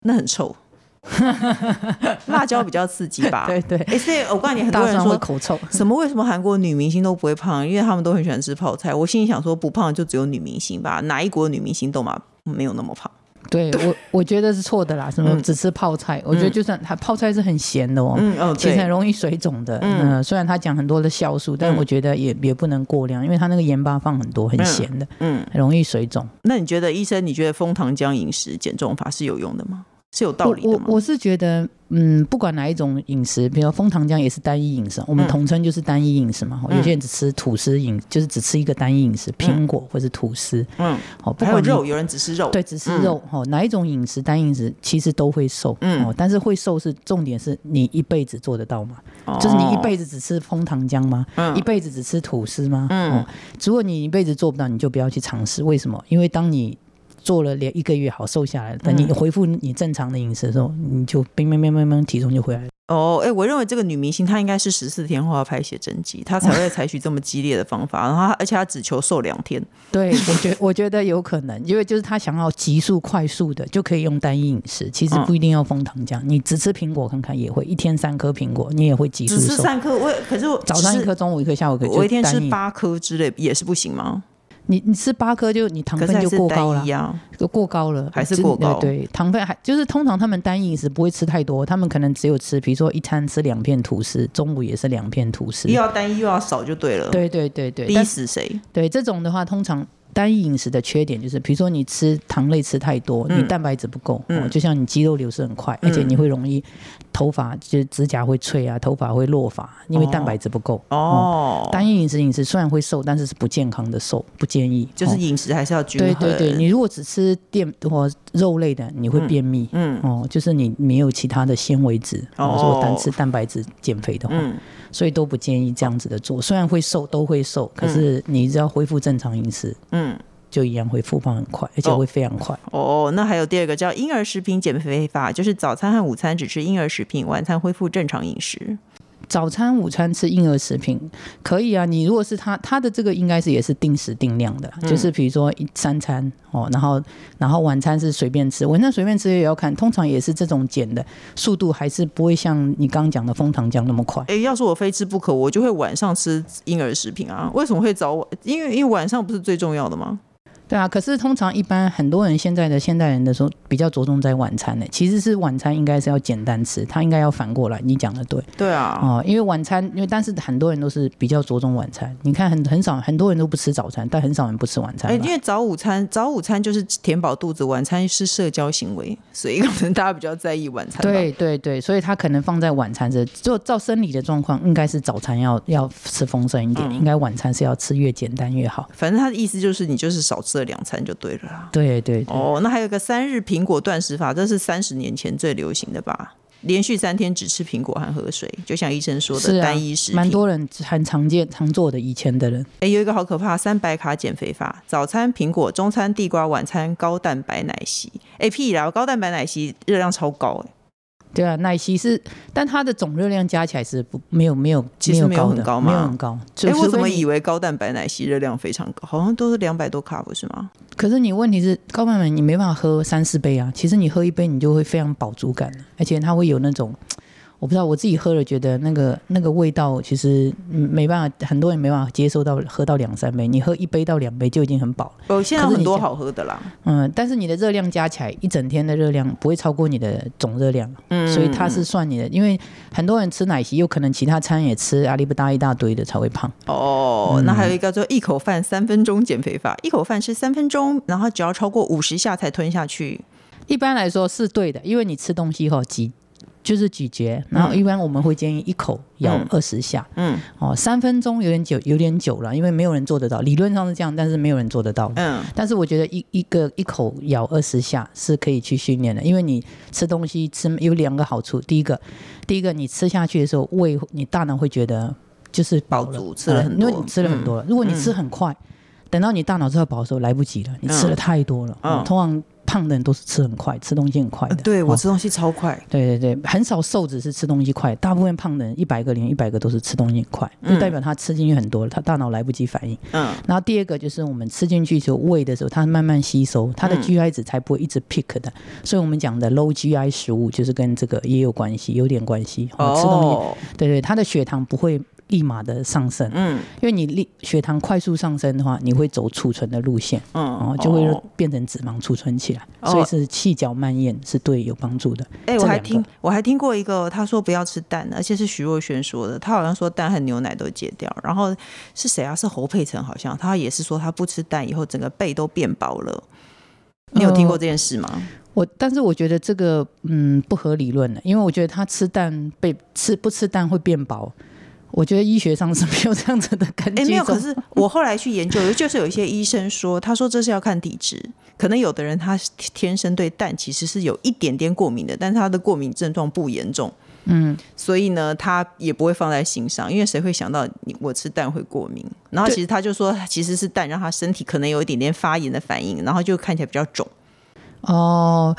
[0.04, 0.54] 那很臭。
[2.26, 3.46] 辣椒比较刺激吧？
[3.46, 3.78] 对 对。
[3.82, 5.58] 哎，所以我告诉你，很多人说口臭。
[5.70, 5.96] 什么？
[5.96, 7.66] 为什么韩国女明星都不会胖？
[7.66, 8.92] 因为他们都很喜欢吃泡菜。
[8.92, 11.00] 我心里想说，不胖就只有女明星吧？
[11.04, 13.10] 哪一国女明星都嘛没有那么胖？
[13.48, 15.10] 对我，我觉得是错的啦。
[15.10, 16.18] 什么只吃泡菜？
[16.18, 19.78] 嗯、我觉得就算它泡菜是很咸的、哦、嗯哦，其实很容易水肿的。
[19.78, 26.28] 嗯、呃，虽然他讲很多的酵素，但我觉得也也不能过量，因为它那个盐巴放很多，很咸的，嗯，很容易水肿。
[26.42, 29.84] 那你觉得，医生，你觉得枫糖浆饮食减重法是有用的吗？
[30.12, 30.66] 是有道理？
[30.66, 36.60] 我我是觉得，嗯，不管哪一种饮食，比如枫糖浆也是单一饮食，我们统称就是单一饮食嘛。
[36.68, 40.66] 嗯、有些人只吃吐司饮，就是只吃一个单一饮食，苹果或是吐司。
[40.78, 43.22] 嗯，好，不管肉，有人只吃肉，对，只吃肉。
[43.30, 45.76] 哦、嗯，哪一种饮食单一饮食其实都会瘦。
[45.80, 48.96] 嗯，哦，但是会瘦是重点，是你一辈子做得到吗？
[49.26, 51.24] 哦、就是你一辈子只吃枫糖浆吗？
[51.36, 52.88] 嗯，一辈子只吃吐司吗？
[52.90, 53.26] 嗯，哦，
[53.64, 55.62] 如果你一辈子做不到，你就不要去尝试。
[55.62, 56.04] 为什么？
[56.08, 56.76] 因为当你
[57.22, 62.68] 做了连一个月好瘦下来，等你恢复你正常的饮食的时候，嗯、你就乒乒乒乒乒体重就回来了。
[62.88, 69.64] 哦，哎、欸，我认为这个女明星她应该是十四天后要拍写真集，她才会采取这么激烈的方法，然后而且她只求瘦两天。
[69.92, 79.40] 对，我觉我觉得有可能，因为就是她想要急速快速的就可以用单一饮食，其实不一定要枫糖浆，嗯、你只吃苹果看看也会，一天三颗苹果你也会急速瘦。
[79.40, 84.24] 只吃三颗，我可是我早上一颗，中午一颗，下午一颗，我一天吃八颗之类也是不行吗？
[84.70, 88.74] 你你吃八颗就你糖分就过高了，就过高了，还是过高？
[88.78, 97.10] 对，对，糖分还就是通常他们单饮食不会吃太多，他们可能只有吃，比如说一餐吃两片吐司，中午也是两片吐司，又要单一又要少就对了。
[97.10, 98.60] 对对对对，逼死谁？
[98.72, 99.84] 对这种的话，通常。
[100.12, 106.62] 单一饮食的缺点就是，比如说你吃糖类吃太多，你蛋白质不够，嗯、就像你肌肉流失很快，嗯、而且你会容易
[107.12, 110.82] 头发就是指甲会脆啊，头发会落发，因为蛋白质不够。
[110.88, 114.88] 哦，单一饮食饮食虽然会瘦，但是是不健康的瘦，不建议。
[114.94, 116.14] 就是饮食还是要均衡。
[116.14, 119.68] 对对对，你如果只吃淀或肉类的，你会便秘。
[119.72, 124.56] 嗯，哦，就是你没有其他的纤维质，哦，如果单吃蛋白质减肥的话，嗯、
[124.92, 126.40] 所以都不建议这样子的做。
[126.40, 130.12] 虽然会瘦，都会瘦，可是你只要恢复正常饮食，嗯。
[130.12, 130.18] 嗯，
[130.50, 132.58] 就一样会复胖很快，而且会非常快。
[132.72, 138.76] 哦，哦，那还有第二个叫婴儿食品减肥法，就是早餐和午餐只吃婴儿食品，晚餐恢复正常饮食。
[139.30, 141.00] 早餐、午餐吃婴儿食品
[141.42, 141.86] 可以啊。
[141.86, 147.00] 你如果是他，他的这个应该是也是定时定量的，嗯、就是比如说一三餐哦，然后
[147.38, 154.24] 然后晚餐是随便吃，晚餐随便吃也要看，通常也是这种减的速度还是不会像你刚刚讲的枫糖浆那么快。
[154.26, 157.48] 哎，要是我非吃不可，我就会晚上吃婴儿食品啊。
[157.54, 158.26] 为什么会早晚？
[158.42, 160.18] 因为因为晚上不是最重要的吗？
[160.70, 164.86] 对啊，可是通常一般很多人现在的现代人的时候比较着重在晚餐呢。
[164.92, 167.80] 其实是晚餐应该是要简单吃，他应该要反过来。
[167.82, 168.40] 你讲的对。
[168.56, 169.00] 对啊。
[169.02, 172.16] 哦，因为晚餐，因为但是很多人都是比较着重晚餐。
[172.22, 175.10] 你看很很少很多人都不吃早餐，但很少人不吃晚餐。
[175.10, 181.02] 哎，因为早午餐早午餐就是填饱肚子，晚餐是社交行为，所以可能大家比较在意晚餐。
[181.02, 188.88] 对对对，所以他可能放在晚餐这，就照生理的状况，应该是早餐要要吃丰盛一点，嗯、应该晚餐是要吃越简单越好。
[188.92, 191.68] 反正他的意思就是你就是少吃了两餐就对了。
[191.72, 196.34] 对对，对哦，那还有个三日苹果断食法，这是三十年前最流行的吧？
[196.62, 201.98] 连续三天只吃苹果和喝水，就像医生说的单一食品，蛮、啊、多人很常见常做的。
[201.98, 208.12] 以前的人，哎，有一个好可怕，三百卡减肥法：早餐苹果，中餐地瓜，晚餐高蛋白奶昔。
[208.36, 210.70] 哎，屁啦，高蛋白奶昔热量超高哎。
[211.32, 212.20] 对啊，奶昔是，
[212.52, 215.90] 但它的总热量加起来是不没有没有，其实没有很高吗？
[215.90, 216.38] 没有很高。
[216.64, 219.06] 哎，我怎么以为高蛋白奶昔热量非常高？
[219.06, 220.70] 好像都是两百多卡，不是吗？
[220.96, 223.72] 可是你问题是高蛋白你没办法喝三四杯啊。
[223.74, 226.94] 其实你喝一杯，你就会非常饱足感，而且它会有那种。
[227.60, 235.36] 我不知道我自己喝了，觉得那个那个味道其实没办法，很多人没办法接受到喝到两三杯，你喝一杯到两杯就已经很饱了。
[235.36, 236.58] 哦，现在很多好喝的啦。
[236.84, 242.58] 嗯，但是你的热量加起来一整天的热量不会超过你的总热量，嗯，所以它是算你的，因为
[242.90, 246.50] 很多人吃奶昔，有可能其他餐也吃阿里不达一大堆的才会胖。
[246.64, 253.20] 哦，嗯、那还有一个叫做一口饭三分钟减肥法，一口饭吃三分钟，然后只要超过五十下才吞下去。
[253.66, 256.10] 一般来说是对的，因为你吃东西后几。
[256.62, 271.98] 就是咀嚼，然后一般我们会建议一口咬二十下，嗯，哦，三分钟有点久，有点久了，因为没有人做得到，理论上是这样，但是没有人做得到，嗯，但是我觉得一一个一口咬二十下是可以去训练的，因为你吃东西吃有两个好处，第一个，
[272.46, 275.14] 第一个你吃下去的时候，胃你大脑会觉得
[275.50, 278.54] 就是饱足，吃了很多，因为你吃了很多了，如果你吃很快，
[279.08, 282.42] 等到你大脑知道饱的时候来不及了，你吃了太多了，嗯，通常。
[282.70, 284.54] 胖的人都是吃很快，吃东西很快的。
[284.62, 285.74] 对，我吃东西超快。
[285.74, 292.96] 哦，对对对，很少瘦子是吃东西快，大部分胖的人一百个里面一百个都是吃东西很快，就代表他吃进去很多了，他大脑来不及反应。
[293.10, 293.34] 嗯。
[293.48, 298.52] 然后第二个就是我们吃进去时候胃的时候，它慢慢吸收，它的 GI 值才不会一直 pick 的。
[298.84, 302.70] 所以我们讲的 low GI 食物就是跟这个也有关系，有点关系。
[302.78, 302.94] 哦。
[302.96, 305.00] 吃东西，对对，他的血糖不会。
[305.30, 315.24] 立马的上升，嗯，因为你立血糖快速上升的话，你会走储存的路线，嗯，哦，就会变成脂肪储存起来，哦、所以是气脚慢咽是对有帮助的。
[315.46, 321.10] 哎、欸，我还听我还听过一个，他说不要吃蛋，而且是徐若瑄说的，他好像说蛋和牛奶都戒掉。
[321.22, 321.54] 然后
[321.94, 322.34] 是谁啊？
[322.34, 326.22] 是侯佩岑，好像他也是说他不吃蛋以后，整个背都变薄了。
[327.12, 328.08] 你有听过这件事吗？
[328.12, 328.22] 呃、
[328.54, 334.32] 我但是我觉得这个嗯不合理论的，因为我觉得他吃蛋被吃不吃蛋会变薄。
[334.92, 337.02] 我觉得医学上是没有这样子的感觉。
[337.02, 337.24] 哎，没有。
[337.24, 341.22] 可是我后来去研究， 就是有一些医生说，他说这是要看体质，
[341.56, 342.38] 可能有的人他
[342.74, 346.92] 天生对蛋其实是有一点点过敏的，但是他的过敏症状不严重。
[347.24, 352.04] 嗯，所以呢，他也不会放在心上，因为谁会想到你我吃蛋会过敏？
[352.30, 357.06] 然后其实他就说，其实是蛋让他身体可能有一点点发炎的反应，然后就看起来比较肿。
[357.82, 358.54] 哦，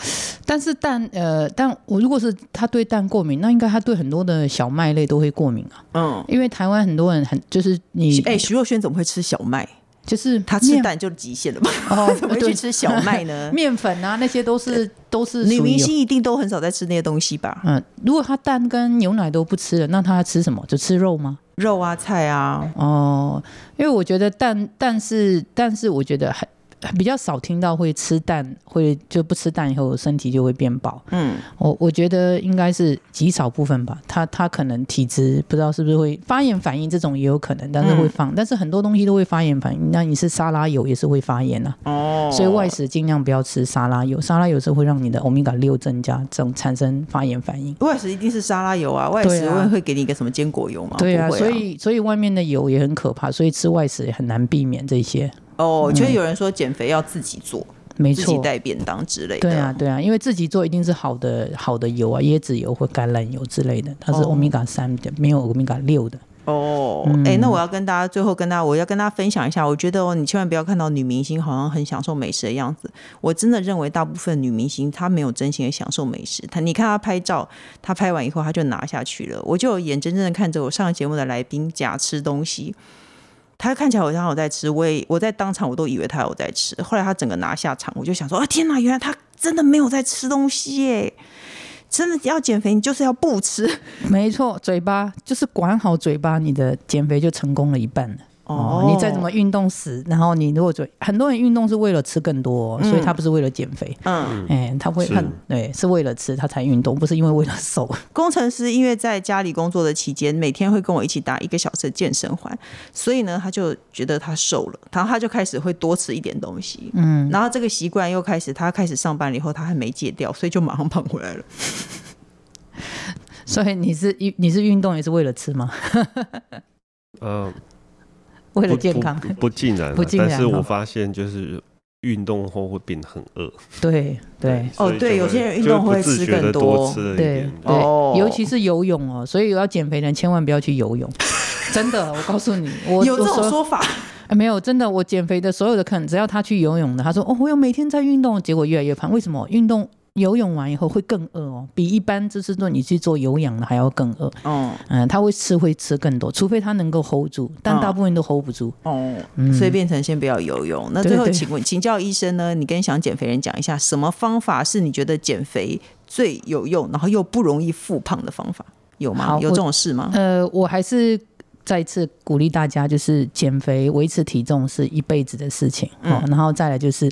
[0.45, 5.83] 但是蛋，呃，但我如果是他对蛋过敏，那应该他对很多的小麦类都会过敏啊。
[5.93, 9.67] 嗯，因为台湾很多人很就是你，哎，徐若瑄怎么会吃小麦？
[10.03, 11.69] 就是他吃蛋就极限了吧？
[11.91, 13.51] 哦， 怎么会去吃小麦呢？
[13.53, 17.61] 面粉啊，那些都是都是女明星一定都很少在吃那些东西吧？
[17.63, 20.65] 嗯，如果他蛋跟牛奶都不吃了，那他吃什么？
[20.67, 21.37] 就吃肉吗？
[21.57, 22.67] 肉啊，菜啊。
[22.75, 23.41] 哦，
[23.77, 26.49] 因为我觉得蛋，但是但是我觉得很。
[26.97, 31.01] 比较少听到会吃蛋，会就不吃蛋以后身体就会变薄。
[31.11, 33.99] 嗯，我我觉得应该是极少部分吧。
[34.07, 38.31] 他他可能体质不知道是不是会发炎反应，这种也有可能，但是会放。
[38.31, 39.91] 嗯、但是很多东西都会发炎反应。
[39.91, 41.77] 那你是沙拉油也是会发炎啊。
[41.83, 42.29] 哦。
[42.31, 47.75] 所以外食尽量不要吃沙拉油，沙拉油是会让你的欧米伽六增加，这种产生发炎反应。
[47.79, 50.95] 外食一定是沙拉油啊，外食会会给你一个什么坚果油吗？
[50.97, 55.29] 对啊，啊所以所以外面的油也很可怕，所以吃外食也很难避免这些。
[55.61, 57.65] 哦，就有人说减肥要自己做，
[57.97, 59.41] 没错，自己带便当之类的。
[59.41, 66.17] 对啊，对啊，因为自己做一定是好的好的油啊，椰子油或橄榄油之类的，它是欧米伽三的，没有欧米伽六的。
[66.45, 72.89] 哦，哎、嗯欸，那我要跟大家最后跟大家，我要跟大家分享一下，我觉得哦，你千万不要看到女明星好像很享受美食的样子。
[73.21, 76.43] 我真的认为大部分女明星她没有真心的享受美食。
[76.47, 77.47] 她，你看她拍照，
[77.79, 82.73] 她拍完以后她就拿下去了，我就眼睁睁的看着我上节目的来宾假吃东西。
[83.63, 86.75] 他看起来好像有在吃，我也我在当场我都以为他有在吃。
[86.81, 91.13] 后来他整个拿下场，我就想说啊，天哪，原来他真的没有在吃东西耶！
[91.87, 93.69] 真的要减肥，你就是要不吃。
[94.09, 98.17] 没错，嘴巴就是管好嘴巴，你的减肥就成功了一半了。
[98.51, 103.97] 哦，你再怎么运动死，然后你如果做很多人运动是为了吃更多，嗯、所以他不是为了减肥。
[104.03, 107.89] 嗯，哎、欸，他会很对，是为了吃他才运动，不是因为为了瘦。
[108.13, 112.57] 工程师因为在家里工作的期间，每天会跟我一起打一个小时的健身环，
[112.93, 116.91] 所以呢，他就觉得他瘦了，然后他就开始会多吃一点东西。
[116.93, 121.43] 嗯，然后这个习惯又开始，他开始上班了以后，他还没戒掉，所以就马上胖回来了。
[123.45, 125.71] 所以你是运你是运动也是为了吃吗？
[127.21, 127.53] 嗯。
[128.53, 130.29] 为了健康，不尽然，不尽然。
[130.29, 131.61] 但是我发现就是
[132.01, 133.51] 运动后会变得很饿。
[133.79, 136.93] 对对哦，对，有些人运动会吃更多。
[136.95, 141.09] 对对，哦，尤其是游泳哦，所以要减肥的人千万不要去游泳。
[141.71, 143.81] 真的，我告诉你，我有这种说法。
[144.27, 149.11] 哎，没有，真的，我减肥的所有的客人，只要他去游泳的，他说哦，我有每天在运动，结果越来越胖。
[149.11, 149.47] 为什么？
[149.49, 149.89] 运动。
[150.15, 154.29] 游泳完以后会更饿哦，比一般就是说你去做有氧的还要更饿。
[154.43, 158.73] 哦，嗯，他会吃会吃更多，除非他能够 hold 住，但大部分都 hold 不住。
[158.83, 160.89] 哦，嗯、所以变成先不要游泳。
[160.93, 162.53] 那最后请问请教医生呢？
[162.53, 168.65] 你跟想减肥人讲一下，什么方法是你觉得减肥最有用，然后又不容易复胖的方法？
[168.97, 169.39] 有吗？
[169.41, 170.11] 有这种事吗？
[170.13, 171.17] 呃，我还是。
[171.63, 176.19] 再次鼓励大家，就是减肥、维持体重是一辈子的事情哦。
[176.23, 177.09] 嗯、然后再来就是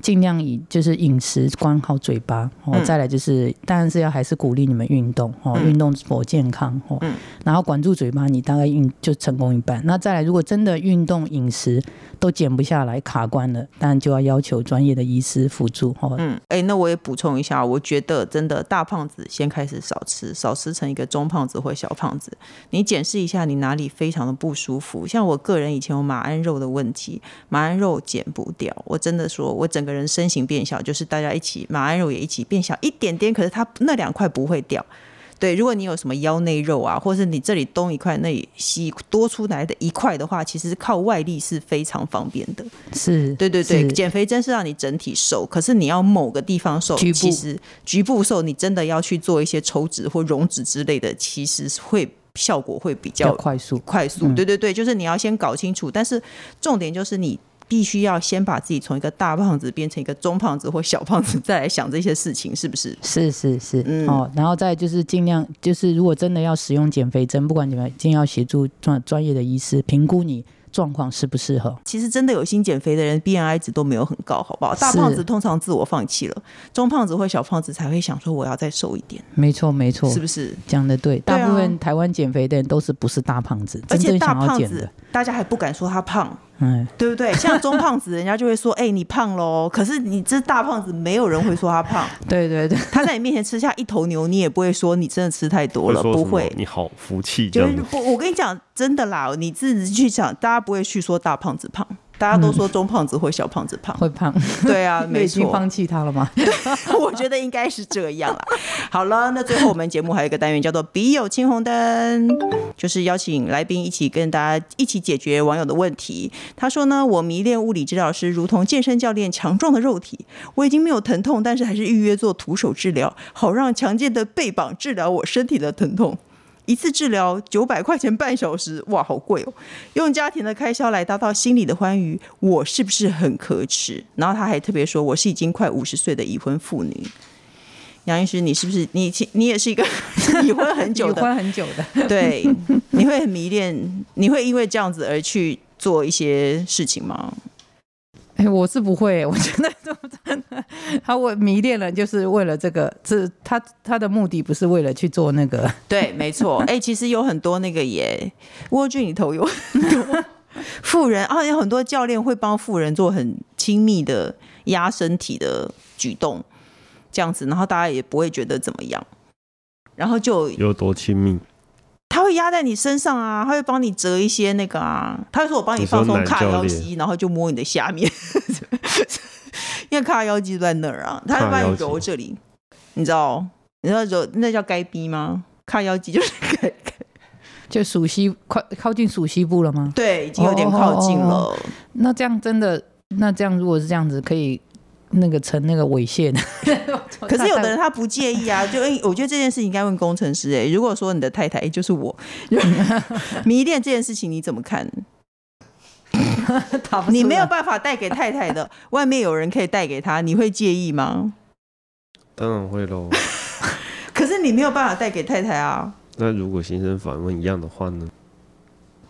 [0.00, 2.80] 尽量以就是饮食管好嘴巴哦。
[2.82, 6.98] 再来就是当然是要还是鼓励你们运动哦，运动保健康哦。
[7.44, 9.80] 然后管住嘴巴，你大概运就成功一半。
[9.84, 11.82] 那再来，如果真的运动饮食
[12.18, 16.14] 都减不下来，卡关了，当然就要要求专业的医师辅助哦。
[16.18, 22.32] 嗯，哎、欸，那我也补充一下，我觉得真的大胖子先开始少吃，少吃成一个中胖子或小胖子。
[22.70, 23.89] 你检视一下你哪里。
[23.94, 28.74] 非常的不舒服，像我个人以前有马鞍肉的问题，马鞍肉减不掉。
[28.84, 34.84] 我真的说，我整个人身形变小，就是大家一起马鞍肉也一起变小一点点，可是它那两块不会掉。
[35.38, 42.62] 对，如果你有什么腰内肉啊，或是你这里东一块那里西多出来的一块的话，其实靠外力是非常方便的。
[42.92, 52.06] 是，对对对，减肥真是让你整体瘦，可是你要某个地方瘦，其实局部瘦，你真的要去做一些抽脂或溶脂之类的，其实会。
[52.34, 56.22] 效果会比较快速，快速，对对对，就是你要先搞清楚，但是
[56.60, 62.96] 重点就是你必须要先把自己从一个大胖子变成一个中胖子或小胖子，再来想这些事情，是不是？
[63.02, 70.44] 是是是，嗯，哦，然后再就是尽量，就是如果真的要使用减肥针，不管你们一定要协助专专业的医师评估你。
[70.72, 71.76] 状况适不适合？
[71.84, 74.74] 其实真的有心减肥的人，BMI 值都没有很高，好不好？
[74.74, 76.42] 大胖子通常自我放弃了，
[76.72, 79.22] 中胖子或小胖子才会想说我要再瘦一点。
[79.34, 81.18] 没错，没错，是不是讲的对？
[81.20, 86.36] 大部分台湾减肥的人都是不是大胖子，而且大胖子大家还不敢说他胖。
[86.60, 87.32] 嗯，对不对？
[87.40, 92.06] 像中胖子，人家就会说：“哎、欸，你胖喽。”可是你这大胖子，没有人会说他胖。
[92.28, 96.52] 对对对，他在你面前吃下一头牛，你也不会说你真的吃太多了，不会。
[96.56, 101.86] 你好福气，就是我跟你讲，真的啦，你自己去想，大家不会去说大胖子胖。
[102.20, 104.30] 大家都说中胖子或小胖子胖，会胖，
[104.62, 105.50] 对啊， 没错。
[105.50, 106.30] 放弃他了吗？
[107.00, 108.44] 我觉得应该是这样啦。
[108.90, 112.28] 好了，那最后我们节目还有一个单元叫做“笔友青红灯”，
[112.76, 116.30] 就是邀请来宾一起跟大家一起解决网友的问题。
[116.54, 120.26] 他说呢，我迷恋物理治疗师，如同健身教练强壮的肉体。
[120.56, 126.18] 我已经没有疼痛，但是还是预约做徒手治疗，好让强健的背膀治疗我身体的疼痛。
[126.70, 129.52] 一次治疗九百块钱半小时，哇，好贵哦！
[129.94, 134.04] 用家庭的开销来达到心理的欢愉，我是不是很可耻？
[134.14, 137.04] 然后他还特别说，我是已经快五十岁的已婚妇女。
[138.04, 139.84] 杨医师，你是不是你你也是一个
[140.46, 141.20] 已婚很久的？
[141.20, 142.46] 已婚很久的，对，
[142.90, 147.32] 你会很迷恋，你会因为这样子而去做一些事情吗？
[148.36, 149.99] 哎，我是不会，我觉得真的，
[151.04, 156.58] 他我迷恋了，就是为了这个，这他他的目的不是为了去做那个， 对，没错。
[156.68, 158.32] 哎，其实有很多那个也，
[158.70, 160.24] 蜗居里头有很多
[160.82, 166.44] 富人啊，有很多教练会帮富人做很亲密的压身体的举动，
[167.12, 169.06] 这样子，然后大家也不会觉得怎么样，
[169.94, 171.38] 然后就有多亲密。
[172.12, 178.10] 他会压在你身上啊，他会帮你折一些那个啊，他会说我帮你放松卡腰肌，然后就摸你的下面，
[180.00, 182.36] 因为髂腰肌在那儿啊，他会帮你揉这里，
[182.94, 183.44] 你知道？
[183.82, 185.44] 你知道揉那叫该逼吗？
[185.66, 186.72] 卡腰肌就是该，
[187.68, 189.92] 就属西靠靠近属西部了吗？
[189.94, 191.34] 对，已经有点靠近了。
[191.34, 192.82] 哦哦哦哦，那这样真的，
[193.18, 194.60] 那这样如果是这样子，可以。
[195.12, 196.40] 那个成那个猥亵的，
[197.26, 200.72] 可是有的人他不介意啊，就我觉得这件事情应该问工程师哎、欸。
[200.72, 202.16] 如果说你的太太、欸、就是我
[203.44, 204.88] 迷恋这件事情，你怎么看？
[207.08, 211.32] 你没有办法带给太太的， 外面有人可以带给他，你会介意吗？
[212.34, 213.08] 当然会喽。
[214.14, 215.92] 可是你没有办法带给太太啊。
[216.16, 218.06] 那如果先生反问一样的话呢？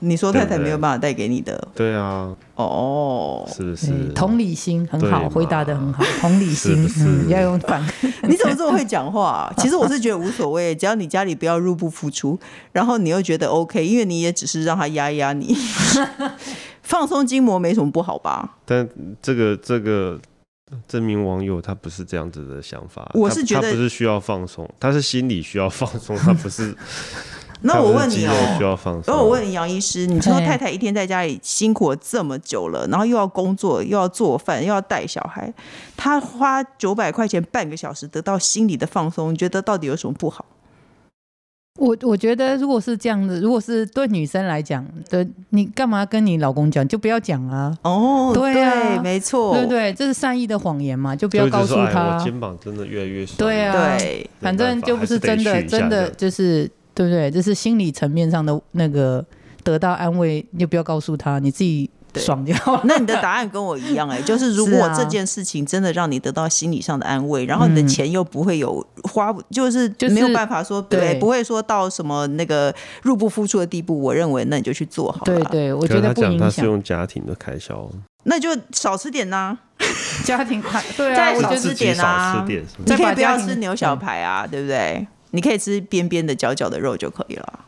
[0.03, 3.93] 你说太太没有办法带给你的，对，啊，哦，是不是？
[4.15, 7.85] 同理心很好，回答的很好，同理心嗯，要用反。
[8.23, 9.55] 你怎么这么会讲话啊？
[9.59, 12.39] 其实我是觉得无所谓，只要你家里不要入不敷出，
[12.73, 15.55] 然后你又觉得 OK，因为你也只是让他压一压你，
[16.91, 18.57] 放松筋膜没什么不好吧？
[18.67, 18.87] 但
[19.23, 20.21] 这个这个
[20.89, 26.77] 这名网友他不是这样子的想法，我是觉得他不是需要放松，他是心理需要放松， 他不是。
[27.63, 35.53] 那我问你哦，那我问你杨医师，你说太太一天在家里辛苦了这么久了，然后又要工作，又要做饭，又要带小孩，
[35.97, 40.45] 他花九百块钱半个小时得到心理的放松，你觉得到底有什么不好？
[41.81, 46.87] 我我觉得如果是这样子，如果是对女生来讲，对，你干嘛跟你老公讲？
[46.87, 47.77] 就不要讲啊！
[47.83, 49.93] 哦，对啊，没错，对不对？
[49.95, 52.19] 这是善意的谎言嘛，就不要告诉他。
[52.19, 53.39] 我肩膀真的越来越酸。
[53.39, 56.71] 对啊，对，反正就不是真的，真的就是。
[56.93, 57.31] 对不对？
[57.31, 59.25] 这是心理层面上的那个
[59.63, 62.81] 得到安慰，你就不要告诉他，你自己爽就好。
[62.85, 74.01] 那你的答案跟我一样哎、欸， 就是如果这件事情真的让你得到心理上的安慰，啊、然后你的钱又不会有花，就是没有办法说、就是、对，不会说到什么那个入不敷出的地步。
[74.01, 75.25] 我认为那你就去做好了。
[75.25, 76.41] 对对，我觉得不影响。
[76.41, 77.89] 他是用家庭的开销，
[78.25, 79.59] 那就少吃点呐、啊。
[80.25, 82.45] 家庭开对啊，再少吃点啊。
[82.47, 85.07] 点你可以不要吃牛小排啊，对不对？
[85.33, 87.61] 你可以吃边边的、角角的肉就可以了。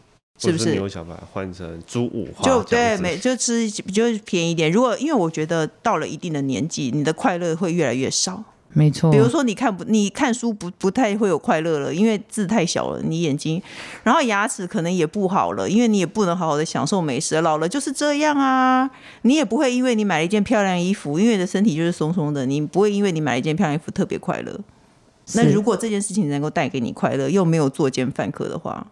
[0.42, 2.44] 是不是牛小排换成猪五花？
[2.44, 4.70] 就对，每就吃就便宜一点。
[4.70, 8.42] 如果因为我觉得到了一定的年纪，你的快乐会越来越少。
[8.74, 9.12] 没错。
[9.12, 13.62] 比如说你看不，你看书不不太会有快乐了，因为字太小了，你眼睛，
[14.02, 17.38] 然后牙齿可能也不好了，因为你也不能好好的享受美食。
[17.42, 18.90] 老了就是这样啊，
[19.22, 24.58] 你也不会因为你买了一件漂亮衣服，因为你的身体就是松松的，你不会因为你买了一件漂亮衣服特别快乐。
[25.34, 28.86] 那如果这件事情能够带给你快乐，又没有作奸犯科的话。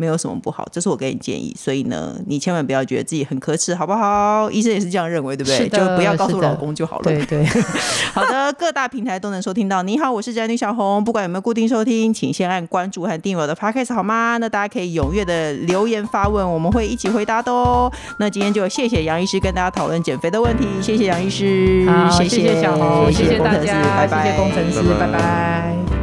[0.00, 1.54] 没有什么不好，这是我给你建议。
[1.58, 4.50] 所以呢，你千万不要觉得自己很可耻，好不好？
[4.50, 5.68] 医生也是这样认为，对不对？
[5.68, 7.02] 就不要告诉老公就好了。
[7.04, 7.44] 对对。
[8.14, 9.82] 好的，各大平台都能收听到。
[9.82, 11.04] 你好，我是宅女小红。
[11.04, 14.38] 不管有没有固定收听，请先按关注和订阅我的 Podcast 好吗？
[14.38, 17.92] 那大家可以踊跃的留言发问，我们会一起回答的哦。
[18.18, 20.66] 那今天就谢谢杨医师跟大家讨论减肥的问题。
[20.80, 24.80] 谢谢杨医师，好，谢谢，小红，谢谢，大家，拜拜，谢谢工程师。
[24.98, 25.99] 拜拜。